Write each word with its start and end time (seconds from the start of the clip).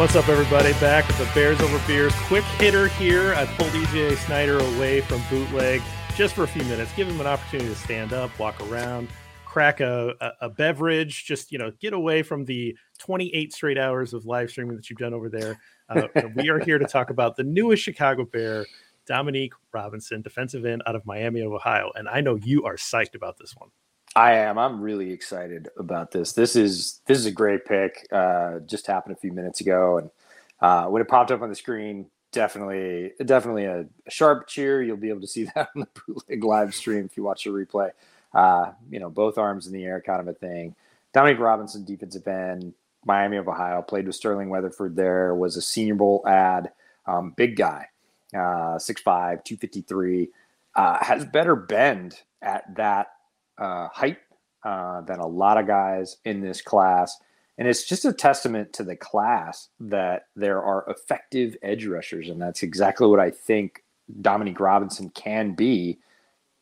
What's 0.00 0.16
up, 0.16 0.30
everybody? 0.30 0.72
Back 0.80 1.06
with 1.08 1.18
the 1.18 1.28
Bears 1.34 1.60
Over 1.60 1.78
Beers 1.86 2.14
quick 2.20 2.42
hitter 2.56 2.88
here. 2.88 3.34
I 3.34 3.44
pulled 3.44 3.68
EJ 3.72 4.16
Snyder 4.16 4.58
away 4.58 5.02
from 5.02 5.20
bootleg 5.28 5.82
just 6.14 6.34
for 6.34 6.44
a 6.44 6.48
few 6.48 6.64
minutes, 6.64 6.90
give 6.96 7.06
him 7.06 7.20
an 7.20 7.26
opportunity 7.26 7.68
to 7.68 7.76
stand 7.76 8.14
up, 8.14 8.36
walk 8.38 8.58
around, 8.70 9.08
crack 9.44 9.80
a, 9.80 10.14
a, 10.22 10.30
a 10.40 10.48
beverage, 10.48 11.26
just 11.26 11.52
you 11.52 11.58
know, 11.58 11.70
get 11.80 11.92
away 11.92 12.22
from 12.22 12.46
the 12.46 12.74
28 12.98 13.52
straight 13.52 13.76
hours 13.76 14.14
of 14.14 14.24
live 14.24 14.48
streaming 14.48 14.74
that 14.74 14.88
you've 14.88 14.98
done 14.98 15.12
over 15.12 15.28
there. 15.28 15.60
Uh, 15.90 16.08
we 16.34 16.48
are 16.48 16.60
here 16.60 16.78
to 16.78 16.86
talk 16.86 17.10
about 17.10 17.36
the 17.36 17.44
newest 17.44 17.82
Chicago 17.82 18.24
Bear, 18.24 18.64
Dominique 19.04 19.52
Robinson, 19.70 20.22
defensive 20.22 20.64
end 20.64 20.82
out 20.86 20.96
of 20.96 21.04
Miami 21.04 21.42
of 21.42 21.52
Ohio, 21.52 21.92
and 21.94 22.08
I 22.08 22.22
know 22.22 22.36
you 22.36 22.64
are 22.64 22.76
psyched 22.76 23.14
about 23.14 23.36
this 23.36 23.54
one. 23.54 23.68
I 24.16 24.32
am. 24.32 24.58
I'm 24.58 24.80
really 24.80 25.12
excited 25.12 25.68
about 25.78 26.10
this. 26.10 26.32
This 26.32 26.56
is 26.56 27.00
this 27.06 27.18
is 27.18 27.26
a 27.26 27.30
great 27.30 27.64
pick. 27.64 28.08
Uh, 28.10 28.58
just 28.60 28.86
happened 28.86 29.16
a 29.16 29.20
few 29.20 29.32
minutes 29.32 29.60
ago, 29.60 29.98
and 29.98 30.10
uh, 30.60 30.86
when 30.86 31.00
it 31.00 31.08
popped 31.08 31.30
up 31.30 31.42
on 31.42 31.48
the 31.48 31.54
screen, 31.54 32.06
definitely 32.32 33.12
definitely 33.24 33.66
a, 33.66 33.80
a, 34.06 34.10
sharp 34.10 34.48
cheer. 34.48 34.82
You'll 34.82 34.96
be 34.96 35.10
able 35.10 35.20
to 35.20 35.28
see 35.28 35.44
that 35.54 35.70
on 35.74 35.82
the 35.82 36.00
bootleg 36.06 36.42
live 36.42 36.74
stream 36.74 37.04
if 37.04 37.16
you 37.16 37.22
watch 37.22 37.44
the 37.44 37.50
replay. 37.50 37.90
Uh, 38.34 38.72
you 38.90 38.98
know, 38.98 39.10
both 39.10 39.38
arms 39.38 39.66
in 39.66 39.72
the 39.72 39.84
air, 39.84 40.00
kind 40.00 40.20
of 40.20 40.28
a 40.28 40.34
thing. 40.34 40.74
Dominique 41.12 41.40
Robinson, 41.40 41.84
defensive 41.84 42.26
end, 42.26 42.72
Miami 43.04 43.36
of 43.36 43.48
Ohio, 43.48 43.82
played 43.82 44.06
with 44.06 44.16
Sterling 44.16 44.48
Weatherford. 44.48 44.94
There 44.94 45.34
was 45.34 45.56
a 45.56 45.62
Senior 45.62 45.96
Bowl 45.96 46.24
ad. 46.26 46.70
Um, 47.06 47.32
big 47.36 47.56
guy, 47.56 47.86
uh, 48.34 48.78
6'5", 48.78 49.04
253, 49.44 50.28
uh, 50.76 51.04
has 51.04 51.24
better 51.24 51.56
bend 51.56 52.20
at 52.40 52.72
that 52.76 53.08
uh, 53.60 53.88
height 53.88 54.18
uh, 54.64 55.02
than 55.02 55.20
a 55.20 55.26
lot 55.26 55.58
of 55.58 55.66
guys 55.66 56.16
in 56.24 56.40
this 56.40 56.60
class. 56.60 57.16
And 57.58 57.68
it's 57.68 57.86
just 57.86 58.06
a 58.06 58.12
testament 58.12 58.72
to 58.74 58.82
the 58.82 58.96
class 58.96 59.68
that 59.80 60.24
there 60.34 60.62
are 60.62 60.84
effective 60.88 61.56
edge 61.62 61.84
rushers. 61.86 62.28
And 62.28 62.40
that's 62.40 62.62
exactly 62.62 63.06
what 63.06 63.20
I 63.20 63.30
think 63.30 63.84
Dominique 64.22 64.60
Robinson 64.60 65.10
can 65.10 65.52
be 65.52 65.98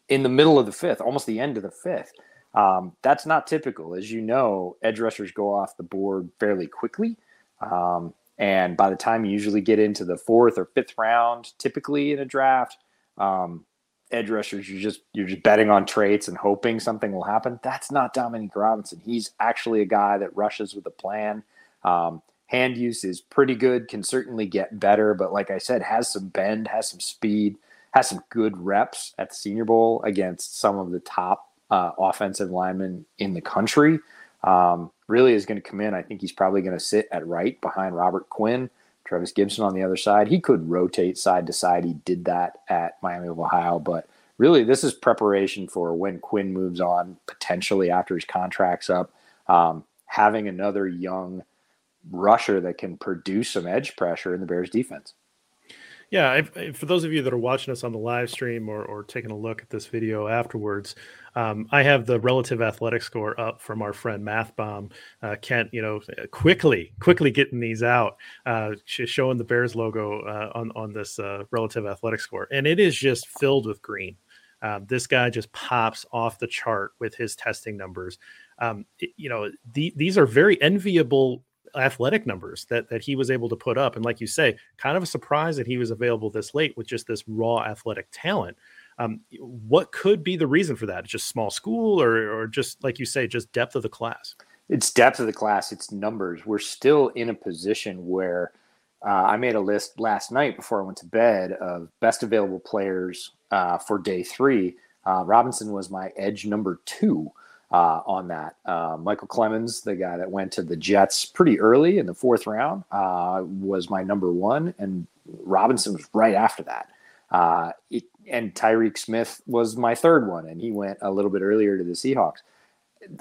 in 0.08 0.22
the 0.22 0.28
middle 0.28 0.58
of 0.58 0.66
the 0.66 0.72
fifth, 0.72 1.00
almost 1.00 1.26
the 1.26 1.38
end 1.38 1.56
of 1.56 1.62
the 1.62 1.70
fifth. 1.70 2.12
Um, 2.54 2.92
that's 3.02 3.26
not 3.26 3.46
typical. 3.46 3.94
As 3.94 4.10
you 4.10 4.20
know, 4.20 4.76
edge 4.82 4.98
rushers 4.98 5.30
go 5.30 5.54
off 5.54 5.76
the 5.76 5.82
board 5.82 6.30
fairly 6.40 6.66
quickly. 6.66 7.16
Um, 7.60 8.12
and 8.38 8.76
by 8.76 8.90
the 8.90 8.96
time 8.96 9.24
you 9.24 9.32
usually 9.32 9.60
get 9.60 9.78
into 9.78 10.04
the 10.04 10.16
fourth 10.16 10.58
or 10.58 10.66
fifth 10.66 10.94
round, 10.96 11.52
typically 11.58 12.12
in 12.12 12.18
a 12.20 12.24
draft, 12.24 12.78
um, 13.18 13.64
edge 14.10 14.30
rushers 14.30 14.68
you're 14.68 14.80
just 14.80 15.00
you're 15.12 15.26
just 15.26 15.42
betting 15.42 15.70
on 15.70 15.84
traits 15.84 16.28
and 16.28 16.36
hoping 16.36 16.80
something 16.80 17.12
will 17.12 17.24
happen. 17.24 17.60
That's 17.62 17.90
not 17.90 18.14
dominique 18.14 18.56
robinson. 18.56 19.00
He's 19.04 19.32
actually 19.40 19.80
a 19.82 19.86
guy 19.86 20.18
that 20.18 20.36
rushes 20.36 20.74
with 20.74 20.86
a 20.86 20.90
plan. 20.90 21.42
Um, 21.84 22.22
hand 22.46 22.76
use 22.76 23.04
is 23.04 23.20
pretty 23.20 23.54
good 23.54 23.88
can 23.88 24.02
certainly 24.02 24.46
get 24.46 24.80
better 24.80 25.12
but 25.12 25.34
like 25.34 25.50
i 25.50 25.58
said 25.58 25.82
has 25.82 26.10
some 26.10 26.28
bend 26.28 26.66
has 26.66 26.88
some 26.88 26.98
speed 26.98 27.58
has 27.92 28.08
some 28.08 28.22
good 28.30 28.56
reps 28.58 29.14
at 29.18 29.30
the 29.30 29.34
senior 29.34 29.64
bowl 29.64 30.02
against 30.04 30.58
some 30.58 30.78
of 30.78 30.90
the 30.90 31.00
top 31.00 31.50
uh, 31.70 31.92
offensive 31.98 32.50
linemen 32.50 33.04
in 33.18 33.34
the 33.34 33.40
country. 33.40 33.98
Um, 34.44 34.90
really 35.08 35.34
is 35.34 35.46
going 35.46 35.60
to 35.60 35.68
come 35.68 35.80
in. 35.80 35.94
I 35.94 36.02
think 36.02 36.20
he's 36.20 36.32
probably 36.32 36.62
going 36.62 36.78
to 36.78 36.84
sit 36.84 37.08
at 37.10 37.26
right 37.26 37.60
behind 37.60 37.96
robert 37.96 38.28
quinn 38.28 38.70
Trevis 39.08 39.32
Gipson 39.32 39.64
on 39.64 39.74
the 39.74 39.82
other 39.82 39.96
side. 39.96 40.28
He 40.28 40.38
could 40.38 40.68
rotate 40.68 41.16
side 41.16 41.46
to 41.46 41.52
side. 41.52 41.84
He 41.84 41.94
did 41.94 42.26
that 42.26 42.58
at 42.68 43.02
Miami 43.02 43.28
of 43.28 43.40
Ohio, 43.40 43.78
but 43.78 44.08
really 44.36 44.64
this 44.64 44.84
is 44.84 44.92
preparation 44.92 45.66
for 45.66 45.94
when 45.94 46.18
Quinn 46.18 46.52
moves 46.52 46.80
on, 46.80 47.16
potentially 47.26 47.90
after 47.90 48.14
his 48.14 48.26
contract's 48.26 48.90
up. 48.90 49.10
Um, 49.46 49.84
having 50.04 50.46
another 50.46 50.86
young 50.86 51.42
rusher 52.10 52.60
that 52.60 52.78
can 52.78 52.96
produce 52.98 53.50
some 53.50 53.66
edge 53.66 53.96
pressure 53.96 54.34
in 54.34 54.40
the 54.40 54.46
Bears 54.46 54.70
defense. 54.70 55.14
Yeah, 56.10 56.40
for 56.72 56.86
those 56.86 57.04
of 57.04 57.12
you 57.12 57.20
that 57.20 57.34
are 57.34 57.38
watching 57.38 57.70
us 57.70 57.84
on 57.84 57.92
the 57.92 57.98
live 57.98 58.30
stream 58.30 58.70
or, 58.70 58.82
or 58.82 59.02
taking 59.02 59.30
a 59.30 59.36
look 59.36 59.60
at 59.60 59.68
this 59.68 59.84
video 59.86 60.26
afterwards, 60.26 60.94
um, 61.34 61.68
I 61.70 61.82
have 61.82 62.06
the 62.06 62.18
relative 62.20 62.62
athletic 62.62 63.02
score 63.02 63.38
up 63.38 63.60
from 63.60 63.82
our 63.82 63.92
friend 63.92 64.26
MathBomb. 64.26 64.90
Uh, 65.22 65.36
Kent, 65.42 65.68
you 65.70 65.82
know, 65.82 66.00
quickly, 66.30 66.94
quickly 66.98 67.30
getting 67.30 67.60
these 67.60 67.82
out, 67.82 68.16
uh, 68.46 68.70
showing 68.86 69.36
the 69.36 69.44
Bears 69.44 69.76
logo 69.76 70.22
uh, 70.22 70.50
on 70.54 70.72
on 70.74 70.94
this 70.94 71.18
uh, 71.18 71.44
relative 71.50 71.84
athletic 71.84 72.20
score, 72.20 72.48
and 72.50 72.66
it 72.66 72.80
is 72.80 72.96
just 72.96 73.28
filled 73.38 73.66
with 73.66 73.82
green. 73.82 74.16
Um, 74.62 74.86
this 74.88 75.06
guy 75.06 75.30
just 75.30 75.52
pops 75.52 76.06
off 76.10 76.38
the 76.38 76.46
chart 76.46 76.92
with 76.98 77.14
his 77.14 77.36
testing 77.36 77.76
numbers. 77.76 78.18
Um, 78.58 78.86
you 79.16 79.28
know, 79.28 79.50
the, 79.72 79.92
these 79.94 80.18
are 80.18 80.26
very 80.26 80.60
enviable 80.60 81.44
athletic 81.76 82.26
numbers 82.26 82.66
that 82.66 82.88
that 82.90 83.02
he 83.02 83.16
was 83.16 83.30
able 83.30 83.48
to 83.48 83.56
put 83.56 83.78
up. 83.78 83.96
And 83.96 84.04
like 84.04 84.20
you 84.20 84.26
say, 84.26 84.56
kind 84.76 84.96
of 84.96 85.02
a 85.02 85.06
surprise 85.06 85.56
that 85.56 85.66
he 85.66 85.78
was 85.78 85.90
available 85.90 86.30
this 86.30 86.54
late 86.54 86.76
with 86.76 86.86
just 86.86 87.06
this 87.06 87.24
raw 87.26 87.62
athletic 87.62 88.08
talent. 88.12 88.56
Um, 88.98 89.20
what 89.38 89.92
could 89.92 90.24
be 90.24 90.36
the 90.36 90.46
reason 90.46 90.76
for 90.76 90.86
that? 90.86 91.04
Just 91.04 91.28
small 91.28 91.50
school, 91.50 92.02
or 92.02 92.32
or 92.32 92.46
just 92.46 92.82
like 92.82 92.98
you 92.98 93.06
say, 93.06 93.26
just 93.26 93.52
depth 93.52 93.76
of 93.76 93.82
the 93.82 93.88
class. 93.88 94.34
It's 94.68 94.92
depth 94.92 95.20
of 95.20 95.26
the 95.26 95.32
class. 95.32 95.72
It's 95.72 95.92
numbers. 95.92 96.44
We're 96.44 96.58
still 96.58 97.08
in 97.08 97.30
a 97.30 97.34
position 97.34 98.06
where 98.06 98.52
uh, 99.06 99.10
I 99.10 99.36
made 99.36 99.54
a 99.54 99.60
list 99.60 99.98
last 100.00 100.32
night 100.32 100.56
before 100.56 100.82
I 100.82 100.84
went 100.84 100.98
to 100.98 101.06
bed 101.06 101.52
of 101.52 101.88
best 102.00 102.22
available 102.22 102.60
players 102.60 103.32
uh, 103.50 103.78
for 103.78 103.98
day 103.98 104.22
three. 104.22 104.76
Uh, 105.06 105.22
Robinson 105.24 105.72
was 105.72 105.90
my 105.90 106.12
edge 106.16 106.44
number 106.44 106.80
two 106.84 107.32
uh, 107.70 108.00
on 108.06 108.28
that. 108.28 108.56
Uh, 108.64 108.96
Micheal 108.96 109.28
Clemons, 109.28 109.82
the 109.82 109.94
guy 109.96 110.16
that 110.16 110.30
went 110.30 110.52
to 110.52 110.62
the 110.62 110.76
Jets 110.76 111.24
pretty 111.24 111.60
early 111.60 111.98
in 111.98 112.06
the 112.06 112.14
fourth 112.14 112.46
round, 112.46 112.84
uh, 112.90 113.42
was 113.44 113.90
my 113.90 114.02
number 114.02 114.32
one, 114.32 114.74
and 114.78 115.06
Robinson 115.26 115.94
was 115.94 116.08
right 116.12 116.34
after 116.34 116.62
that. 116.64 116.88
Uh, 117.30 117.72
it, 117.90 118.04
and 118.30 118.54
Tyreke 118.54 118.98
Smith 118.98 119.42
was 119.46 119.76
my 119.76 119.94
third 119.94 120.28
one, 120.28 120.46
and 120.46 120.60
he 120.60 120.70
went 120.70 120.98
a 121.02 121.10
little 121.10 121.30
bit 121.30 121.42
earlier 121.42 121.76
to 121.78 121.84
the 121.84 121.92
Seahawks. 121.92 122.38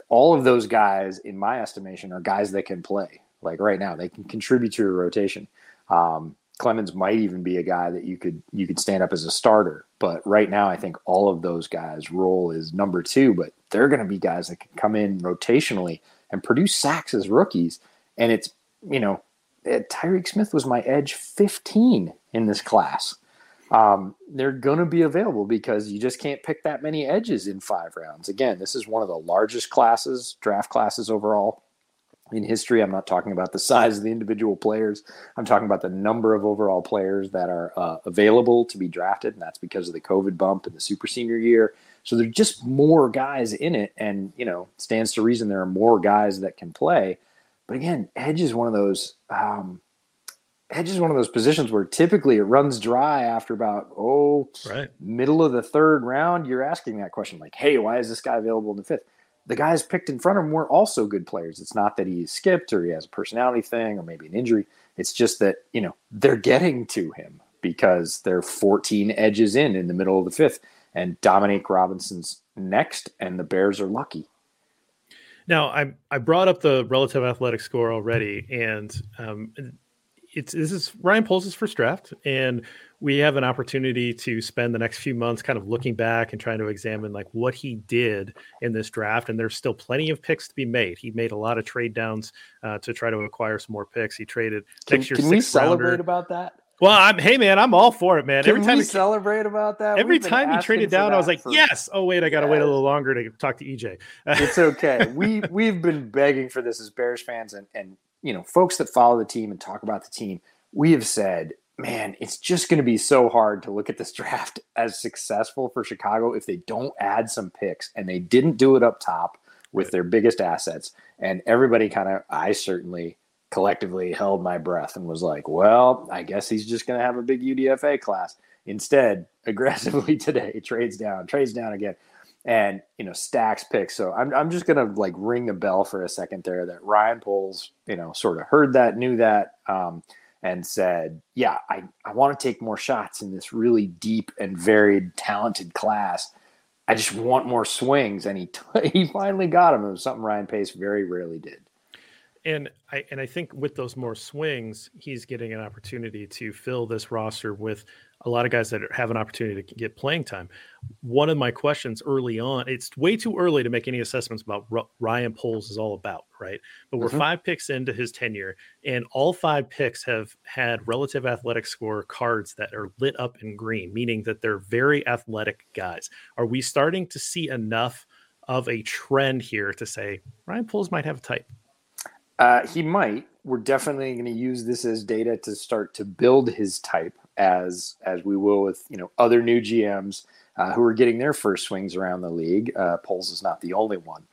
All 0.10 0.34
of 0.34 0.44
those 0.44 0.68
guys, 0.68 1.20
in 1.20 1.38
my 1.38 1.62
estimation, 1.62 2.12
are 2.12 2.20
guys 2.20 2.52
that 2.52 2.66
can 2.66 2.82
play. 2.82 3.22
Like 3.42 3.60
right 3.60 3.80
now, 3.80 3.96
they 3.96 4.10
can 4.10 4.24
contribute 4.24 4.74
to 4.74 4.84
a 4.84 4.92
rotation. 4.92 5.48
Um, 5.90 6.36
Clemons 6.60 6.96
might 6.96 7.18
even 7.20 7.44
be 7.44 7.58
a 7.58 7.64
guy 7.64 7.90
that 7.92 8.06
you 8.06 8.18
could 8.18 8.42
you 8.52 8.68
could 8.68 8.80
stand 8.80 9.04
up 9.04 9.14
as 9.14 9.26
a 9.26 9.32
starter. 9.32 9.86
But 10.00 10.26
right 10.26 10.50
now, 10.50 10.68
I 10.68 10.76
think 10.76 10.98
all 11.06 11.30
of 11.30 11.42
those 11.42 11.68
guys' 11.68 12.12
role 12.12 12.52
is 12.52 12.74
number 12.74 13.04
two. 13.04 13.34
But 13.34 13.54
they're 13.70 13.88
going 13.90 14.00
to 14.00 14.06
be 14.06 14.18
guys 14.18 14.48
that 14.48 14.60
can 14.60 14.70
come 14.76 14.96
in 14.96 15.20
rotationally 15.20 16.02
and 16.32 16.44
produce 16.44 16.76
sacks 16.76 17.14
as 17.14 17.30
rookies. 17.30 17.80
And 18.18 18.32
it's 18.32 18.52
you 18.90 19.00
know, 19.00 19.24
eh, 19.66 19.82
Tyreke 19.92 20.28
Smith 20.28 20.54
was 20.54 20.66
my 20.66 20.82
edge 20.82 21.14
15 21.14 22.14
in 22.34 22.46
this 22.46 22.62
class. 22.62 23.16
Um, 23.70 24.16
they're 24.32 24.54
going 24.54 24.80
to 24.80 24.86
be 24.86 25.02
available 25.02 25.46
because 25.46 25.90
you 25.90 26.00
just 26.00 26.20
can't 26.20 26.42
pick 26.42 26.64
that 26.64 26.82
many 26.82 27.06
edges 27.06 27.48
in 27.48 27.60
five 27.60 27.98
rounds. 27.98 28.30
Again, 28.30 28.60
this 28.60 28.76
is 28.76 28.88
one 28.88 29.02
of 29.02 29.10
the 29.10 29.18
largest 29.18 29.70
classes, 29.70 30.38
draft 30.40 30.70
classes 30.70 31.10
overall 31.10 31.64
in 32.32 32.44
history. 32.44 32.82
I'm 32.82 32.92
not 32.92 33.08
talking 33.08 33.32
about 33.32 33.52
the 33.52 33.60
size 33.72 33.98
of 33.98 34.04
the 34.04 34.12
individual 34.12 34.56
players. 34.56 35.04
I'm 35.38 35.46
talking 35.46 35.66
about 35.66 35.82
the 35.82 35.90
number 35.90 36.34
of 36.34 36.46
overall 36.46 36.82
players 36.82 37.32
that 37.32 37.50
are 37.50 37.74
uh, 37.78 37.98
available 38.06 38.66
to 38.66 38.78
be 38.78 38.88
drafted, 38.88 39.34
and 39.34 39.42
that's 39.42 39.60
because 39.60 39.88
of 39.88 39.94
the 39.94 40.02
COVID 40.02 40.38
bump 40.38 40.66
and 40.66 40.76
the 40.76 40.82
super 40.82 41.08
senior 41.08 41.38
year. 41.38 41.74
So 42.04 42.16
there's 42.16 42.34
just 42.34 42.66
more 42.66 43.10
guys 43.10 43.54
in 43.54 43.76
it, 43.76 43.94
and 43.98 44.32
you 44.38 44.46
know, 44.46 44.68
stands 44.78 45.12
to 45.14 45.22
reason 45.22 45.50
there 45.50 45.62
are 45.62 45.66
more 45.66 46.00
guys 46.00 46.40
that 46.42 46.58
can 46.58 46.72
play. 46.72 47.18
But 47.68 47.78
again, 47.78 48.10
edge 48.16 48.42
is 48.42 48.54
one 48.54 48.68
of 48.68 48.74
those. 48.74 49.16
Um, 49.30 49.82
edge 50.70 50.90
is 50.90 51.00
one 51.00 51.12
of 51.12 51.18
those 51.18 51.30
positions 51.30 51.72
where 51.72 51.86
typically 51.86 52.38
it 52.38 52.44
runs 52.44 52.80
dry 52.80 53.24
after 53.24 53.54
about 53.54 53.90
oh 53.98 54.50
right. 54.70 54.90
middle 55.00 55.44
of 55.44 55.52
the 55.52 55.62
third 55.62 56.04
round. 56.04 56.48
You're 56.48 56.64
asking 56.64 57.00
that 57.00 57.12
question 57.12 57.40
like, 57.40 57.56
"Hey, 57.56 57.78
why 57.78 58.00
is 58.00 58.10
this 58.10 58.22
guy 58.22 58.38
available 58.38 58.72
in 58.72 58.78
the 58.78 58.84
fifth? 58.84 59.04
The 59.48 59.56
guys 59.56 59.82
picked 59.82 60.10
in 60.10 60.20
front 60.20 60.38
of 60.38 60.46
him 60.46 60.52
were 60.52 60.68
also 60.68 61.08
good 61.08 61.26
players. 61.26 61.60
It's 61.60 61.76
not 61.76 61.98
that 61.98 62.08
he 62.08 62.26
skipped 62.26 62.72
or 62.74 62.84
he 62.84 62.92
has 62.92 63.06
a 63.06 63.10
personality 63.10 63.62
thing 63.62 63.98
or 63.98 64.04
maybe 64.04 64.28
an 64.28 64.34
injury. 64.34 64.68
It's 64.98 65.14
just 65.14 65.40
that, 65.40 65.58
you 65.74 65.82
know, 65.82 65.96
they're 66.12 66.36
getting 66.36 66.86
to 66.88 67.12
him 67.12 67.42
because 67.62 68.22
they're 68.22 68.42
14 68.42 69.12
edges 69.16 69.56
in 69.56 69.76
in 69.76 69.88
the 69.88 69.94
middle 69.94 70.20
of 70.20 70.26
the 70.26 70.32
fifth. 70.32 70.60
And 70.94 71.20
Dominique 71.22 71.70
Robinson's 71.70 72.42
next, 72.56 73.10
and 73.20 73.40
the 73.40 73.44
Bears 73.44 73.80
are 73.80 73.88
lucky. 73.88 74.28
Now, 75.48 75.68
I 75.68 75.94
I 76.12 76.18
brought 76.18 76.48
up 76.48 76.62
the 76.62 76.86
relative 76.86 77.24
athletic 77.24 77.62
score 77.62 77.92
already, 77.92 78.46
and 78.52 79.02
um, 79.18 79.54
it's 80.38 80.54
this 80.54 80.72
is 80.72 80.94
Ryan 81.02 81.24
Poles' 81.24 81.54
first 81.56 81.76
draft, 81.76 82.14
and 82.24 82.62
we 83.00 83.18
have 83.18 83.38
an 83.38 83.44
opportunity 83.44 84.14
to 84.14 84.40
spend 84.40 84.74
the 84.74 84.80
next 84.80 85.00
few 85.00 85.16
months 85.16 85.42
kind 85.42 85.58
of 85.58 85.68
looking 85.68 85.96
back 85.96 86.32
and 86.32 86.42
trying 86.42 86.60
to 86.60 86.68
examine 86.68 87.12
like 87.12 87.28
what 87.32 87.56
he 87.56 87.76
did 87.88 88.36
in 88.62 88.72
this 88.72 88.90
draft. 88.90 89.30
And 89.30 89.40
there's 89.40 89.56
still 89.56 89.74
plenty 89.74 90.10
of 90.12 90.22
picks 90.22 90.48
to 90.48 90.56
be 90.56 90.66
made. 90.66 90.98
He 91.00 91.12
made 91.12 91.32
a 91.32 91.36
lot 91.36 91.58
of 91.58 91.66
trade 91.66 91.94
downs 91.94 92.34
uh, 92.64 92.78
to 92.80 92.94
try 92.94 93.10
to 93.10 93.18
acquire 93.20 93.58
some 93.58 93.74
more 93.74 93.86
picks. 93.86 94.16
He 94.16 94.26
traded 94.26 94.64
can, 94.86 95.00
next 95.00 95.10
year. 95.10 95.18
Can 95.18 95.30
we 95.30 95.42
celebrate 95.42 95.90
rounder. 95.90 96.02
about 96.02 96.30
that? 96.30 96.54
Well, 96.80 96.92
I'm 96.92 97.18
hey 97.18 97.40
man, 97.40 97.58
I'm 97.58 97.74
all 97.74 97.92
for 97.92 98.20
it, 98.20 98.28
man. 98.28 98.44
Can 98.44 98.52
every 98.52 98.64
time 98.64 98.78
we 98.78 98.84
celebrate 98.84 99.48
about 99.48 99.80
that. 99.80 99.98
Every 99.98 100.20
time 100.20 100.52
he 100.52 100.58
traded 100.60 100.92
down, 100.92 101.12
I 101.12 101.18
was 101.18 101.26
like, 101.26 101.42
for, 101.42 101.52
yes. 101.52 101.90
Oh 101.92 102.04
wait, 102.04 102.24
I 102.24 102.30
got 102.30 102.42
to 102.42 102.48
wait 102.48 102.62
a 102.62 102.66
little 102.66 102.84
longer 102.84 103.16
to 103.16 103.30
talk 103.32 103.58
to 103.58 103.66
EJ. 103.66 103.98
it's 104.28 104.60
okay. 104.60 105.12
We 105.16 105.42
we've 105.50 105.82
been 105.82 106.12
begging 106.12 106.50
for 106.50 106.62
this 106.62 106.80
as 106.80 106.92
Bears 106.92 107.22
fans 107.22 107.56
and 107.56 107.66
and 107.74 107.98
you 108.22 108.34
know 108.34 108.44
folks 108.44 108.78
that 108.78 108.90
follow 108.90 109.18
the 109.18 109.26
team 109.26 109.52
and 109.52 109.60
talk 109.60 109.84
about 109.84 110.04
the 110.04 110.12
team. 110.12 110.42
We 110.74 110.92
have 110.92 111.06
said, 111.06 111.54
man, 111.78 112.16
it's 112.20 112.38
just 112.38 112.70
going 112.70 112.78
to 112.78 112.84
be 112.84 112.98
so 112.98 113.30
hard 113.30 113.64
to 113.64 113.72
look 113.72 113.90
at 113.90 113.98
this 113.98 114.12
draft 114.14 114.60
as 114.76 115.00
successful 115.00 115.70
for 115.70 115.84
Chicago 115.84 116.34
if 116.34 116.46
they 116.46 116.58
don't 116.68 116.94
add 117.00 117.30
some 117.30 117.52
picks, 117.52 117.92
and 117.96 118.08
they 118.08 118.20
didn't 118.20 118.58
do 118.58 118.76
it 118.76 118.84
up 118.84 119.00
top 119.00 119.38
with 119.72 119.92
their 119.92 120.04
biggest 120.04 120.42
assets. 120.42 120.92
And 121.20 121.42
everybody 121.46 121.90
kind 121.90 122.10
of, 122.10 122.24
I 122.30 122.52
certainly 122.52 123.18
collectively 123.50 124.12
held 124.12 124.44
my 124.44 124.58
breath 124.58 124.96
and 124.96 125.06
was 125.06 125.24
like, 125.24 125.48
well, 125.48 126.08
I 126.12 126.24
guess 126.24 126.50
he's 126.50 126.68
just 126.68 126.86
going 126.86 127.00
to 127.00 127.06
have 127.06 127.18
a 127.18 127.22
big 127.22 127.42
UDFA 127.42 128.00
class. 128.00 128.36
Instead, 128.66 129.26
aggressively 129.46 130.18
today, 130.18 130.60
trades 130.64 130.98
down, 130.98 131.28
trades 131.28 131.54
down 131.54 131.74
again, 131.74 131.96
and 132.48 132.82
you 132.98 133.06
know 133.06 133.14
stacks 133.14 133.66
picks. 133.66 133.96
So 133.96 134.14
I'm 134.14 134.34
I'm 134.34 134.50
just 134.50 134.66
gonna 134.66 134.86
like 134.96 135.14
ring 135.16 135.46
the 135.46 135.54
bell 135.54 135.84
for 135.84 136.04
a 136.04 136.10
second 136.10 136.44
there 136.44 136.66
that 136.66 136.84
Ryan 136.84 137.20
Poles, 137.20 137.72
you 137.86 137.98
know, 137.98 138.14
sort 138.14 138.40
of 138.40 138.48
heard 138.48 138.74
that, 138.74 138.98
knew 138.98 139.18
that, 139.18 139.56
um, 139.68 140.02
and 140.42 140.66
said, 140.66 141.22
yeah, 141.36 141.58
I 141.70 141.84
I 142.06 142.14
want 142.14 142.40
to 142.40 142.44
take 142.44 142.62
more 142.62 142.78
shots 142.78 143.22
in 143.22 143.32
this 143.32 143.54
really 143.54 143.88
deep 143.88 144.32
and 144.40 144.58
varied, 144.58 145.16
talented 145.18 145.74
class. 145.74 146.32
I 146.88 146.96
just 146.96 147.14
want 147.14 147.46
more 147.46 147.66
swings, 147.66 148.26
and 148.26 148.38
he 148.38 148.50
he 148.92 149.08
finally 149.08 149.48
got 149.48 149.74
him. 149.74 149.86
It 149.86 149.92
was 149.92 150.04
something 150.04 150.24
Ryan 150.24 150.48
Pace 150.48 150.72
very 150.72 151.04
rarely 151.04 151.38
did 151.38 151.60
and 152.48 152.70
I 152.94 153.04
and 153.12 153.20
I 153.20 153.26
think 153.26 153.52
with 153.54 153.76
those 153.76 153.98
more 153.98 154.16
swings, 154.16 154.90
he's 154.98 155.26
getting 155.26 155.52
an 155.52 155.60
opportunity 155.60 156.26
to 156.26 156.54
fill 156.54 156.88
this 156.88 157.12
roster 157.12 157.54
with 157.54 157.84
a 158.22 158.30
lot 158.30 158.46
of 158.46 158.52
guys 158.52 158.70
that 158.72 158.82
have 158.92 159.12
an 159.12 159.18
opportunity 159.18 159.62
to 159.62 159.76
get 159.76 159.96
playing 159.96 160.24
time. 160.24 160.50
One 161.02 161.30
of 161.30 161.38
my 161.38 161.52
questions 161.52 162.02
early 162.06 162.40
on, 162.40 162.68
it's 162.68 162.96
way 162.98 163.16
too 163.16 163.38
early 163.38 163.64
to 163.64 163.70
make 163.70 163.88
any 163.88 164.00
assessments 164.00 164.44
about 164.44 164.66
what 164.70 164.88
Ryan 165.00 165.34
Poles 165.34 165.70
is 165.70 165.78
all 165.78 165.94
about, 165.94 166.26
right? 166.42 166.60
But 166.90 166.98
we're 166.98 167.08
mm-hmm. 167.08 167.20
five 167.20 167.44
picks 167.44 167.70
into 167.70 167.94
his 167.94 168.12
tenure, 168.12 168.56
and 168.84 169.06
all 169.12 169.34
five 169.34 169.70
picks 169.70 170.04
have 170.06 170.36
had 170.44 170.88
relative 170.88 171.26
athletic 171.26 171.68
score 171.68 172.04
cards 172.04 172.56
that 172.56 172.74
are 172.74 172.92
lit 173.00 173.18
up 173.20 173.38
in 173.44 173.56
green, 173.56 173.94
meaning 173.94 174.24
that 174.24 174.42
they're 174.42 174.60
very 174.60 175.08
athletic 175.08 175.68
guys. 175.74 176.10
Are 176.38 176.46
we 176.46 176.62
starting 176.62 177.08
to 177.08 177.20
see 177.20 177.50
enough 177.50 178.08
of 178.48 178.68
a 178.68 178.82
trend 178.82 179.42
here 179.42 179.74
to 179.74 179.86
say 179.86 180.22
Ryan 180.46 180.66
Poles 180.66 180.92
might 180.92 181.06
have 181.06 181.18
a 181.18 181.22
type? 181.22 181.46
Uh, 182.40 182.66
he 182.68 182.82
might. 182.82 183.28
We're 183.44 183.58
definitely 183.58 184.14
going 184.14 184.26
to 184.26 184.32
use 184.32 184.66
this 184.66 184.86
as 184.86 185.04
data 185.04 185.38
to 185.44 185.56
start 185.56 185.94
to 185.96 186.06
build 186.06 186.50
his 186.50 186.80
type, 186.80 187.18
as 187.38 187.96
as 188.06 188.24
we 188.24 188.36
will 188.36 188.62
with 188.62 188.84
you 188.90 188.98
know 188.98 189.12
other 189.18 189.42
new 189.42 189.62
GMs 189.62 190.26
uh, 190.58 190.74
who 190.74 190.84
are 190.84 190.94
getting 190.94 191.18
their 191.18 191.34
first 191.34 191.66
swings 191.66 191.96
around 191.96 192.22
the 192.22 192.30
league. 192.30 192.72
Uh, 192.76 192.98
Poles 192.98 193.32
is 193.32 193.44
not 193.44 193.62
the 193.62 193.74
only 193.74 193.98
one, 193.98 194.24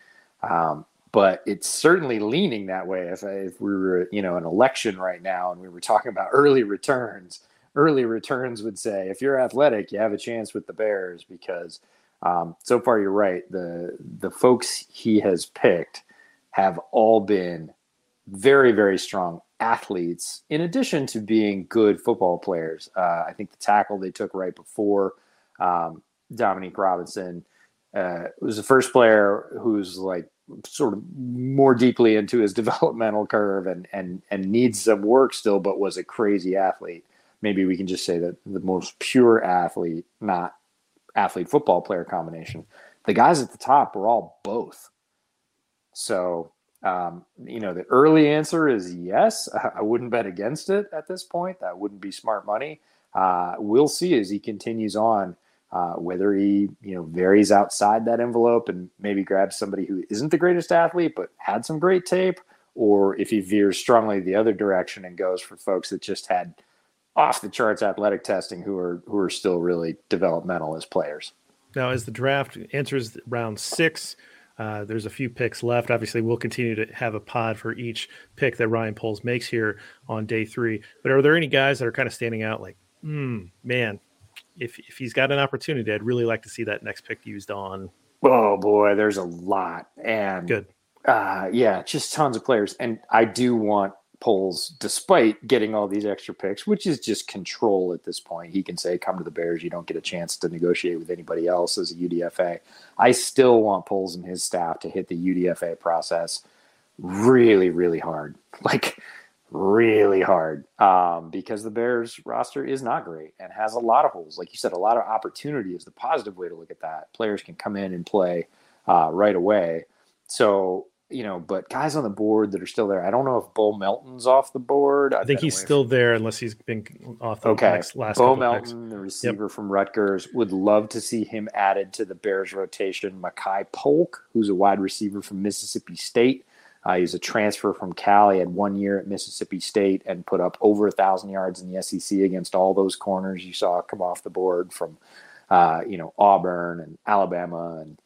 um, 0.43 0.85
but 1.13 1.43
it's 1.47 1.69
certainly 1.69 2.19
leaning 2.19 2.67
that 2.67 2.87
way. 2.87 3.09
If 3.09 3.23
if 3.23 3.61
we 3.61 3.77
were 3.77 4.09
you 4.11 4.23
know 4.23 4.37
an 4.37 4.45
election 4.45 4.99
right 4.99 5.23
now 5.23 5.53
and 5.53 5.61
we 5.61 5.69
were 5.69 5.81
talking 5.81 6.11
about 6.11 6.29
early 6.33 6.63
returns, 6.63 7.41
early 7.75 8.05
returns 8.05 8.63
would 8.63 8.79
say 8.79 9.09
if 9.09 9.21
you're 9.21 9.41
athletic, 9.41 9.93
you 9.93 9.99
have 9.99 10.13
a 10.13 10.19
chance 10.19 10.55
with 10.55 10.67
the 10.67 10.73
Bears 10.73 11.25
because 11.25 11.81
um, 12.23 12.57
so 12.63 12.81
far 12.81 12.99
you're 12.99 13.11
right. 13.11 13.51
The 13.51 13.97
the 14.19 14.31
folks 14.31 14.87
he 14.89 15.21
has 15.21 15.47
picked 15.47 16.03
have 16.53 16.79
all 16.93 17.21
been 17.21 17.73
very, 18.29 18.73
very 18.73 18.99
strong 18.99 19.41
athletes, 19.65 20.43
in 20.51 20.61
addition 20.61 21.07
to 21.07 21.21
being 21.21 21.67
good 21.69 22.01
football 22.01 22.39
players. 22.39 22.91
Uh, 22.97 23.25
I 23.27 23.33
think 23.37 23.51
the 23.51 23.57
tackle 23.57 23.99
they 23.99 24.11
took 24.11 24.35
right 24.35 24.55
before 24.55 25.15
um, 25.59 26.03
Dominique 26.35 26.77
Robinson 26.77 27.45
uh, 27.95 28.25
was 28.41 28.57
the 28.57 28.63
first 28.63 28.93
player 28.93 29.59
who's 29.61 29.97
like 29.97 30.29
sort 30.67 30.93
of 30.93 31.03
more 31.17 31.75
deeply 31.75 32.17
into 32.17 32.39
his 32.39 32.53
developmental 32.63 33.27
curve 33.27 33.67
and 33.67 33.89
and 33.93 34.23
and 34.31 34.51
needs 34.51 34.83
some 34.83 35.03
work 35.03 35.33
still, 35.33 35.61
but 35.61 35.79
was 35.79 35.97
a 35.97 36.05
crazy 36.05 36.57
athlete. 36.57 37.05
Maybe 37.41 37.65
we 37.65 37.77
can 37.77 37.87
just 37.87 38.05
say 38.05 38.19
that 38.19 38.37
the 38.47 38.61
most 38.61 38.99
pure 38.99 39.43
athlete, 39.45 40.05
not 40.21 40.57
athlete 41.15 41.49
football 41.49 41.83
player 41.83 42.05
combination. 42.05 42.65
The 43.07 43.15
guys 43.15 43.43
at 43.43 43.53
the 43.53 43.59
top 43.59 43.97
were 43.97 44.09
all 44.09 44.41
both. 44.43 44.91
So 45.93 46.53
um, 46.85 47.25
you 47.43 47.61
know, 47.61 47.73
the 47.73 47.85
early 47.85 48.29
answer 48.29 48.69
is 48.69 48.95
yes. 48.95 49.49
I 49.75 49.83
wouldn't 49.83 50.11
bet 50.11 50.27
against 50.27 50.71
it 50.71 50.87
at 50.93 51.09
this 51.09 51.25
point. 51.25 51.59
That 51.61 51.79
wouldn't 51.79 52.01
be 52.01 52.13
smart 52.13 52.47
money. 52.47 52.81
Uh, 53.15 53.55
we'll 53.59 53.89
see 53.89 54.19
as 54.19 54.29
he 54.29 54.39
continues 54.39 54.95
on 54.95 55.37
uh, 55.73 55.95
whether 55.95 56.35
he, 56.35 56.69
you 56.83 56.95
know, 56.95 57.03
varies 57.05 57.51
outside 57.51 58.05
that 58.05 58.21
envelope 58.21 58.69
and 58.69 58.91
maybe 59.01 59.25
grabs 59.25 59.57
somebody 59.57 59.85
who 59.85 60.05
isn't 60.11 60.31
the 60.31 60.39
greatest 60.39 60.71
athlete 60.71 61.15
but 61.17 61.31
had 61.39 61.65
some 61.65 61.79
great 61.79 62.07
tape, 62.07 62.39
or 62.75 63.17
if 63.17 63.31
he 63.31 63.41
veers 63.41 63.79
strongly 63.79 64.21
the 64.21 64.35
other 64.35 64.53
direction 64.53 65.05
and 65.05 65.17
goes 65.17 65.41
for 65.41 65.57
folks 65.57 65.91
that 65.91 66.03
just 66.03 66.29
had 66.29 66.55
off 67.17 67.41
the 67.41 67.49
charts 67.49 67.83
athletic 67.83 68.25
testing 68.25 68.63
who 68.63 68.77
are 68.77 69.03
who 69.07 69.17
are 69.17 69.31
still 69.31 69.59
really 69.59 69.97
developmental 70.09 70.77
as 70.77 70.85
players. 70.85 71.33
Now, 71.75 71.91
as 71.91 72.05
the 72.05 72.13
draft 72.13 72.57
enters 72.73 73.17
round 73.27 73.59
six 73.59 74.17
uh, 74.59 74.85
there's 74.85 75.07
a 75.07 75.11
few 75.11 75.29
picks 75.29 75.63
left. 75.63 75.91
Obviously, 75.91 76.21
we'll 76.21 76.37
continue 76.37 76.75
to 76.75 76.87
have 76.95 77.15
a 77.15 77.21
pod 77.21 77.59
for 77.59 77.73
each 77.75 78.09
pick 78.37 78.57
that 78.57 78.69
Ryan 78.69 78.95
Poles 78.95 79.25
makes 79.25 79.47
here 79.47 79.81
on 80.09 80.27
day 80.27 80.45
three. 80.45 80.83
But 81.03 81.13
are 81.13 81.23
there 81.23 81.37
any 81.37 81.49
guys 81.49 81.79
that 81.79 81.87
are 81.87 81.93
kind 81.93 82.07
of 82.07 82.15
standing 82.15 82.43
out 82.43 82.61
like, 82.61 82.77
mm, 83.05 83.51
man, 83.65 83.99
if, 84.59 84.79
if 84.79 84.97
he's 84.97 85.13
got 85.13 85.33
an 85.33 85.39
opportunity, 85.39 85.93
I'd 85.93 86.03
really 86.03 86.25
like 86.25 86.43
to 86.43 86.49
see 86.49 86.65
that 86.65 86.83
next 86.83 87.07
pick 87.07 87.27
used 87.27 87.51
on? 87.51 87.91
Oh, 88.23 88.57
boy, 88.57 88.95
there's 88.95 89.17
a 89.17 89.25
lot. 89.25 89.89
And 90.03 90.47
good. 90.47 90.67
Uh, 91.05 91.49
yeah, 91.53 91.83
just 91.83 92.15
tons 92.15 92.37
of 92.37 92.45
players. 92.45 92.75
And 92.75 92.99
I 93.11 93.25
do 93.25 93.57
want 93.57 93.93
Poles, 94.25 94.71
despite 94.79 95.47
getting 95.47 95.75
all 95.75 95.87
these 95.87 96.07
extra 96.07 96.33
picks, 96.33 96.67
which 96.67 96.87
is 96.87 96.99
just 96.99 97.29
control 97.29 97.93
at 97.93 98.05
this 98.05 98.19
point. 98.19 98.55
He 98.55 98.63
can 98.63 98.79
say, 98.79 98.97
"Come 98.97 99.19
to 99.19 99.23
the 99.23 99.31
Bears. 99.31 99.63
You 99.63 99.69
don't 99.69 99.87
get 99.87 99.99
a 99.99 100.01
chance 100.01 100.39
to 100.39 100.49
negotiate 100.49 100.99
with 100.99 101.11
anybody 101.11 101.47
else 101.47 101.77
as 101.77 101.91
a 101.91 101.95
UDFA." 101.95 102.61
I 102.97 103.13
still 103.13 103.61
want 103.61 103.85
Poles 103.85 104.15
and 104.15 104.25
his 104.25 104.43
staff 104.43 104.79
to 104.81 104.89
hit 104.89 105.09
the 105.09 105.15
UDFA 105.15 105.79
process 105.79 106.43
really, 106.99 107.69
really 107.69 107.99
hard, 107.99 108.37
like 108.63 108.99
really 109.51 110.23
hard, 110.23 110.65
um, 110.79 111.29
because 111.29 111.63
the 111.63 111.71
Bears 111.71 112.19
roster 112.25 112.65
is 112.65 112.81
not 112.81 113.05
great 113.05 113.35
and 113.39 113.53
has 113.53 113.75
a 113.75 113.79
lot 113.79 114.07
of 114.07 114.13
holes. 114.13 114.39
Like 114.39 114.55
you 114.55 114.57
said, 114.57 114.73
a 114.73 114.79
lot 114.79 114.97
of 114.97 115.03
opportunity 115.03 115.75
is 115.75 115.85
the 115.85 115.91
positive 115.91 116.39
way 116.39 116.49
to 116.49 116.55
look 116.55 116.71
at 116.71 116.81
that. 116.81 117.13
Players 117.13 117.43
can 117.43 117.57
come 117.57 117.77
in 117.77 117.93
and 117.93 118.07
play 118.07 118.47
uh, 118.89 119.11
right 119.13 119.37
away. 119.37 119.85
So 120.29 120.87
you 121.15 121.23
know, 121.23 121.39
but 121.39 121.69
guys 121.69 121.97
on 121.97 122.03
the 122.03 122.11
board 122.11 122.53
that 122.53 122.63
are 122.63 122.67
still 122.67 122.89
there. 122.89 123.05
I 123.05 123.11
don't 123.11 123.25
know 123.25 123.39
if 123.39 123.55
Bo 123.55 123.73
Melton's 123.73 124.27
off 124.27 124.53
the 124.53 124.59
board. 124.59 125.15
I've 125.15 125.23
i 125.23 125.25
think 125.25 125.41
he's 125.41 125.57
still 125.57 125.85
from... 125.85 125.91
there 125.91 126.15
unless 126.15 126.39
he's 126.39 126.55
been 126.55 126.87
off 127.21 127.43
the 127.43 127.51
okay. 127.51 127.71
next, 127.71 127.97
last 127.97 128.19
Bo 128.19 128.35
Melton, 128.35 128.89
the 128.89 128.99
receiver 128.99 129.45
yep. 129.45 129.53
from 129.53 129.71
Rutgers, 129.71 130.29
would 130.35 130.53
love 130.53 130.89
to 130.91 131.01
see 131.01 131.25
him 131.25 131.49
added 131.55 131.93
to 131.95 132.05
the 132.05 132.15
Bears 132.15 132.53
rotation. 132.53 133.23
Makai 133.23 133.65
Polk, 133.73 134.27
who's 134.33 134.49
a 134.49 134.55
wide 134.55 134.81
receiver 134.81 135.23
from 135.23 135.43
Mississippi 135.43 135.97
State. 135.97 136.45
Uh, 136.85 136.97
he's 136.97 137.15
a 137.15 137.19
transfer 137.19 137.73
from 137.73 137.93
Cal. 137.95 138.31
He 138.31 138.39
had 138.39 138.49
one 138.49 138.77
year 138.77 138.99
at 138.99 139.07
Mississippi 139.07 139.61
State 139.61 140.03
and 140.05 140.27
put 140.27 140.41
up 140.41 140.59
over 140.61 140.87
a 140.87 140.93
thousand 140.93 141.31
yards 141.31 141.63
in 141.63 141.73
the 141.73 141.83
SEC 141.83 142.19
against 142.19 142.55
all 142.55 142.75
those 142.75 142.95
corners 142.95 143.45
you 143.45 143.55
saw 143.55 143.81
come 143.81 144.03
off 144.03 144.23
the 144.23 144.31
board 144.31 144.73
from, 144.73 144.99
uh, 145.49 145.81
you 145.89 145.97
know, 145.97 146.13
Auburn 146.19 146.81
and 146.81 146.99
Alabama 147.07 147.79
and 147.81 147.99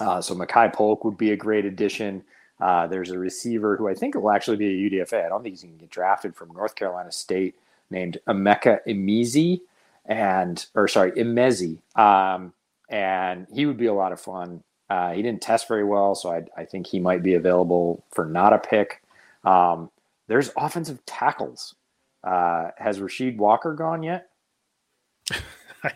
uh, 0.00 0.20
so 0.20 0.34
Makai 0.34 0.72
Polk 0.72 1.04
would 1.04 1.18
be 1.18 1.32
a 1.32 1.36
great 1.36 1.64
addition. 1.64 2.22
Uh, 2.60 2.86
there's 2.86 3.10
a 3.10 3.18
receiver 3.18 3.76
who 3.76 3.88
I 3.88 3.94
think 3.94 4.14
will 4.14 4.30
actually 4.30 4.56
be 4.56 4.66
a 4.66 4.90
UDFA. 4.90 5.24
I 5.24 5.28
don't 5.28 5.42
think 5.42 5.54
he's 5.54 5.62
going 5.62 5.74
to 5.74 5.80
get 5.80 5.90
drafted 5.90 6.34
from 6.34 6.52
North 6.52 6.74
Carolina 6.74 7.10
State 7.10 7.56
named 7.90 8.18
Emeka 8.28 8.78
Imizi 8.86 9.60
and 10.06 10.66
or 10.74 10.88
sorry 10.88 11.12
Emezi, 11.12 11.78
um, 11.98 12.52
and 12.88 13.46
he 13.52 13.66
would 13.66 13.76
be 13.76 13.86
a 13.86 13.94
lot 13.94 14.12
of 14.12 14.20
fun. 14.20 14.62
Uh, 14.90 15.12
he 15.12 15.22
didn't 15.22 15.40
test 15.40 15.68
very 15.68 15.84
well, 15.84 16.14
so 16.14 16.32
I, 16.32 16.42
I, 16.56 16.64
think 16.66 16.86
he 16.86 17.00
might 17.00 17.22
be 17.22 17.32
available 17.32 18.04
for 18.10 18.26
not 18.26 18.52
a 18.52 18.58
pick. 18.58 19.02
Um, 19.42 19.90
there's 20.28 20.50
offensive 20.56 21.04
tackles. 21.06 21.74
Uh, 22.22 22.70
has 22.76 22.98
Rasheed 22.98 23.38
Walker 23.38 23.74
gone 23.74 24.02
yet? 24.02 24.28
I, 25.84 25.92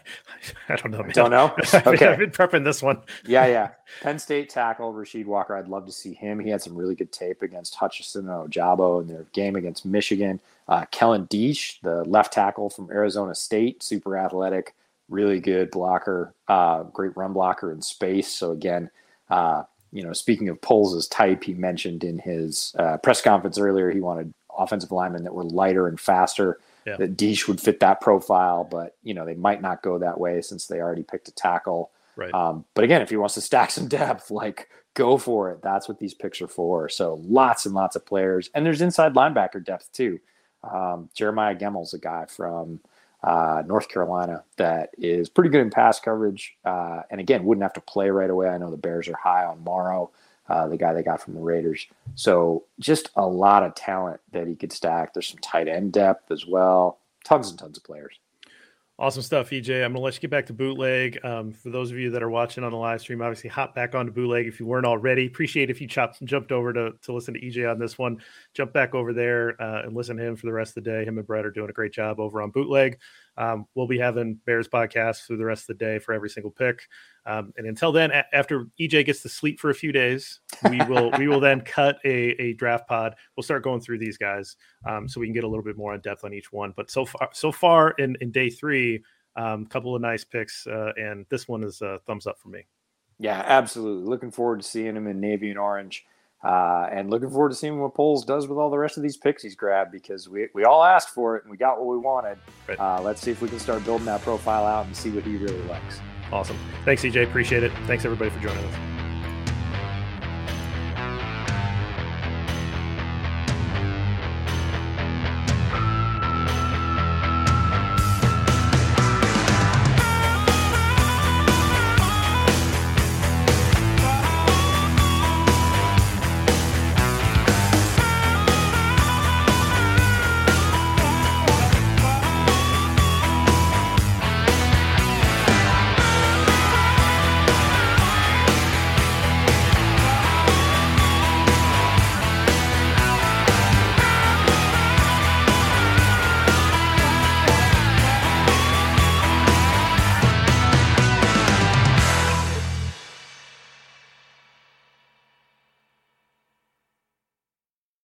I, 0.68 0.76
don't 0.76 0.90
know. 0.90 1.02
Man. 1.02 1.12
Don't 1.12 1.30
know. 1.30 1.54
Okay, 1.86 2.06
I've 2.06 2.18
been 2.18 2.30
prepping 2.30 2.64
this 2.64 2.82
one. 2.82 3.00
yeah, 3.26 3.46
yeah. 3.46 3.70
Penn 4.02 4.18
State 4.18 4.48
tackle 4.48 4.92
Rasheed 4.92 5.26
Walker. 5.26 5.56
I'd 5.56 5.68
love 5.68 5.86
to 5.86 5.92
see 5.92 6.14
him. 6.14 6.40
He 6.40 6.50
had 6.50 6.62
some 6.62 6.74
really 6.74 6.94
good 6.94 7.12
tape 7.12 7.42
against 7.42 7.74
Hutchinson 7.74 8.28
and 8.28 8.50
Ojabo 8.50 9.00
in 9.00 9.08
their 9.08 9.26
game 9.32 9.56
against 9.56 9.84
Michigan. 9.84 10.40
Uh, 10.68 10.84
Kellen 10.90 11.26
Diesch, 11.28 11.80
the 11.82 12.02
left 12.04 12.32
tackle 12.32 12.70
from 12.70 12.90
Arizona 12.90 13.34
State, 13.34 13.82
super 13.82 14.16
athletic, 14.16 14.74
really 15.08 15.38
good 15.38 15.70
blocker, 15.70 16.34
uh, 16.48 16.82
great 16.84 17.16
run 17.16 17.32
blocker 17.32 17.70
in 17.70 17.80
space. 17.80 18.28
So 18.28 18.50
again, 18.50 18.90
uh, 19.30 19.62
you 19.92 20.02
know, 20.02 20.12
speaking 20.12 20.48
of 20.48 20.60
Poles' 20.60 20.96
as 20.96 21.06
type, 21.06 21.44
he 21.44 21.54
mentioned 21.54 22.02
in 22.02 22.18
his 22.18 22.74
uh, 22.78 22.96
press 22.98 23.22
conference 23.22 23.58
earlier 23.58 23.90
he 23.90 24.00
wanted 24.00 24.34
offensive 24.58 24.90
linemen 24.90 25.22
that 25.24 25.34
were 25.34 25.44
lighter 25.44 25.86
and 25.86 26.00
faster 26.00 26.58
yeah. 26.86 26.96
that 26.96 27.16
Diesch 27.16 27.48
would 27.48 27.60
fit 27.60 27.80
that 27.80 28.00
profile, 28.00 28.64
but 28.64 28.96
you 29.02 29.14
know 29.14 29.24
they 29.24 29.34
might 29.34 29.60
not 29.60 29.82
go 29.82 29.98
that 29.98 30.18
way 30.18 30.40
since 30.40 30.66
they 30.66 30.80
already 30.80 31.02
picked 31.02 31.28
a 31.28 31.32
tackle. 31.32 31.90
Right. 32.14 32.32
Um, 32.32 32.64
but 32.74 32.84
again, 32.84 33.02
if 33.02 33.10
he 33.10 33.16
wants 33.16 33.34
to 33.34 33.40
stack 33.40 33.70
some 33.70 33.88
depth, 33.88 34.30
like 34.30 34.68
go 34.94 35.18
for 35.18 35.50
it. 35.50 35.60
That's 35.62 35.88
what 35.88 35.98
these 35.98 36.14
picks 36.14 36.40
are 36.40 36.48
for. 36.48 36.88
So 36.88 37.20
lots 37.24 37.66
and 37.66 37.74
lots 37.74 37.96
of 37.96 38.06
players, 38.06 38.50
and 38.54 38.64
there's 38.64 38.80
inside 38.80 39.14
linebacker 39.14 39.64
depth 39.64 39.92
too. 39.92 40.20
Um, 40.62 41.10
Jeremiah 41.14 41.54
Gemmel's 41.54 41.94
a 41.94 41.98
guy 41.98 42.26
from 42.26 42.80
uh, 43.22 43.62
North 43.66 43.88
Carolina 43.88 44.44
that 44.56 44.90
is 44.96 45.28
pretty 45.28 45.50
good 45.50 45.60
in 45.60 45.70
pass 45.70 45.98
coverage, 46.00 46.56
uh, 46.64 47.02
and 47.10 47.20
again 47.20 47.44
wouldn't 47.44 47.62
have 47.62 47.74
to 47.74 47.80
play 47.80 48.10
right 48.10 48.30
away. 48.30 48.48
I 48.48 48.58
know 48.58 48.70
the 48.70 48.76
Bears 48.76 49.08
are 49.08 49.16
high 49.16 49.44
on 49.44 49.62
Morrow 49.64 50.10
uh, 50.48 50.68
the 50.68 50.76
guy 50.76 50.92
they 50.92 51.02
got 51.02 51.20
from 51.20 51.34
the 51.34 51.40
Raiders. 51.40 51.86
So 52.14 52.64
just 52.78 53.10
a 53.16 53.26
lot 53.26 53.62
of 53.62 53.74
talent 53.74 54.20
that 54.32 54.46
he 54.46 54.54
could 54.54 54.72
stack. 54.72 55.12
There's 55.12 55.28
some 55.28 55.38
tight 55.38 55.68
end 55.68 55.92
depth 55.92 56.30
as 56.30 56.46
well. 56.46 56.98
Tons 57.24 57.50
and 57.50 57.58
tons 57.58 57.76
of 57.76 57.84
players. 57.84 58.18
Awesome 58.98 59.20
stuff, 59.20 59.50
EJ. 59.50 59.84
I'm 59.84 59.92
going 59.92 59.94
to 59.96 60.00
let 60.00 60.14
you 60.14 60.20
get 60.20 60.30
back 60.30 60.46
to 60.46 60.54
bootleg. 60.54 61.22
Um, 61.22 61.52
for 61.52 61.68
those 61.68 61.90
of 61.90 61.98
you 61.98 62.10
that 62.12 62.22
are 62.22 62.30
watching 62.30 62.64
on 62.64 62.72
the 62.72 62.78
live 62.78 63.02
stream, 63.02 63.20
obviously 63.20 63.50
hop 63.50 63.74
back 63.74 63.94
onto 63.94 64.10
bootleg 64.10 64.46
if 64.46 64.58
you 64.58 64.64
weren't 64.64 64.86
already. 64.86 65.26
Appreciate 65.26 65.68
if 65.68 65.82
you 65.82 65.86
chopped 65.86 66.20
and 66.20 66.28
jumped 66.28 66.50
over 66.50 66.72
to, 66.72 66.92
to 67.02 67.12
listen 67.12 67.34
to 67.34 67.40
EJ 67.40 67.70
on 67.70 67.78
this 67.78 67.98
one. 67.98 68.22
Jump 68.54 68.72
back 68.72 68.94
over 68.94 69.12
there 69.12 69.60
uh, 69.60 69.82
and 69.82 69.94
listen 69.94 70.16
to 70.16 70.24
him 70.24 70.34
for 70.34 70.46
the 70.46 70.52
rest 70.52 70.78
of 70.78 70.82
the 70.82 70.90
day. 70.90 71.04
Him 71.04 71.18
and 71.18 71.26
Brett 71.26 71.44
are 71.44 71.50
doing 71.50 71.68
a 71.68 71.74
great 71.74 71.92
job 71.92 72.18
over 72.18 72.40
on 72.40 72.50
bootleg. 72.50 72.98
Um, 73.38 73.66
we'll 73.74 73.86
be 73.86 73.98
having 73.98 74.40
Bears 74.46 74.68
podcasts 74.68 75.26
through 75.26 75.36
the 75.36 75.44
rest 75.44 75.68
of 75.68 75.78
the 75.78 75.84
day 75.84 75.98
for 75.98 76.12
every 76.12 76.30
single 76.30 76.50
pick. 76.50 76.82
Um, 77.26 77.52
and 77.56 77.66
until 77.66 77.92
then, 77.92 78.10
a- 78.10 78.24
after 78.34 78.66
EJ 78.80 79.06
gets 79.06 79.22
to 79.22 79.28
sleep 79.28 79.60
for 79.60 79.70
a 79.70 79.74
few 79.74 79.92
days, 79.92 80.40
we 80.70 80.78
will 80.84 81.10
we 81.18 81.28
will 81.28 81.40
then 81.40 81.60
cut 81.64 81.98
a, 82.04 82.30
a 82.40 82.52
draft 82.54 82.88
pod. 82.88 83.14
We'll 83.36 83.44
start 83.44 83.62
going 83.62 83.80
through 83.80 83.98
these 83.98 84.16
guys 84.16 84.56
um, 84.86 85.08
so 85.08 85.20
we 85.20 85.26
can 85.26 85.34
get 85.34 85.44
a 85.44 85.48
little 85.48 85.64
bit 85.64 85.76
more 85.76 85.94
in 85.94 86.00
depth 86.00 86.24
on 86.24 86.32
each 86.32 86.52
one. 86.52 86.72
But 86.76 86.90
so 86.90 87.04
far, 87.04 87.28
so 87.32 87.52
far 87.52 87.90
in, 87.98 88.16
in 88.20 88.30
day 88.30 88.50
three, 88.50 89.02
a 89.36 89.42
um, 89.42 89.66
couple 89.66 89.94
of 89.94 90.00
nice 90.00 90.24
picks, 90.24 90.66
uh, 90.66 90.92
and 90.96 91.26
this 91.28 91.46
one 91.46 91.62
is 91.62 91.82
a 91.82 92.00
thumbs 92.06 92.26
up 92.26 92.38
for 92.38 92.48
me. 92.48 92.66
Yeah, 93.18 93.42
absolutely. 93.44 94.08
Looking 94.08 94.30
forward 94.30 94.60
to 94.60 94.66
seeing 94.66 94.96
him 94.96 95.06
in 95.06 95.20
navy 95.20 95.50
and 95.50 95.58
orange. 95.58 96.04
Uh, 96.44 96.86
and 96.92 97.10
looking 97.10 97.30
forward 97.30 97.48
to 97.48 97.54
seeing 97.54 97.80
what 97.80 97.94
Poles 97.94 98.24
does 98.24 98.46
with 98.46 98.58
all 98.58 98.70
the 98.70 98.78
rest 98.78 98.96
of 98.96 99.02
these 99.02 99.16
picks 99.16 99.42
he's 99.42 99.56
grabbed 99.56 99.90
because 99.90 100.28
we, 100.28 100.48
we 100.54 100.64
all 100.64 100.84
asked 100.84 101.10
for 101.10 101.36
it 101.36 101.44
and 101.44 101.50
we 101.50 101.56
got 101.56 101.78
what 101.78 101.88
we 101.88 101.98
wanted. 101.98 102.38
Right. 102.68 102.78
Uh, 102.78 103.00
let's 103.02 103.20
see 103.20 103.30
if 103.30 103.40
we 103.42 103.48
can 103.48 103.58
start 103.58 103.84
building 103.84 104.06
that 104.06 104.22
profile 104.22 104.64
out 104.64 104.86
and 104.86 104.96
see 104.96 105.10
what 105.10 105.24
he 105.24 105.36
really 105.36 105.62
likes. 105.62 106.00
Awesome. 106.30 106.58
Thanks, 106.84 107.02
EJ. 107.02 107.24
Appreciate 107.24 107.62
it. 107.62 107.72
Thanks, 107.86 108.04
everybody, 108.04 108.30
for 108.30 108.40
joining 108.40 108.64
us. 108.64 108.95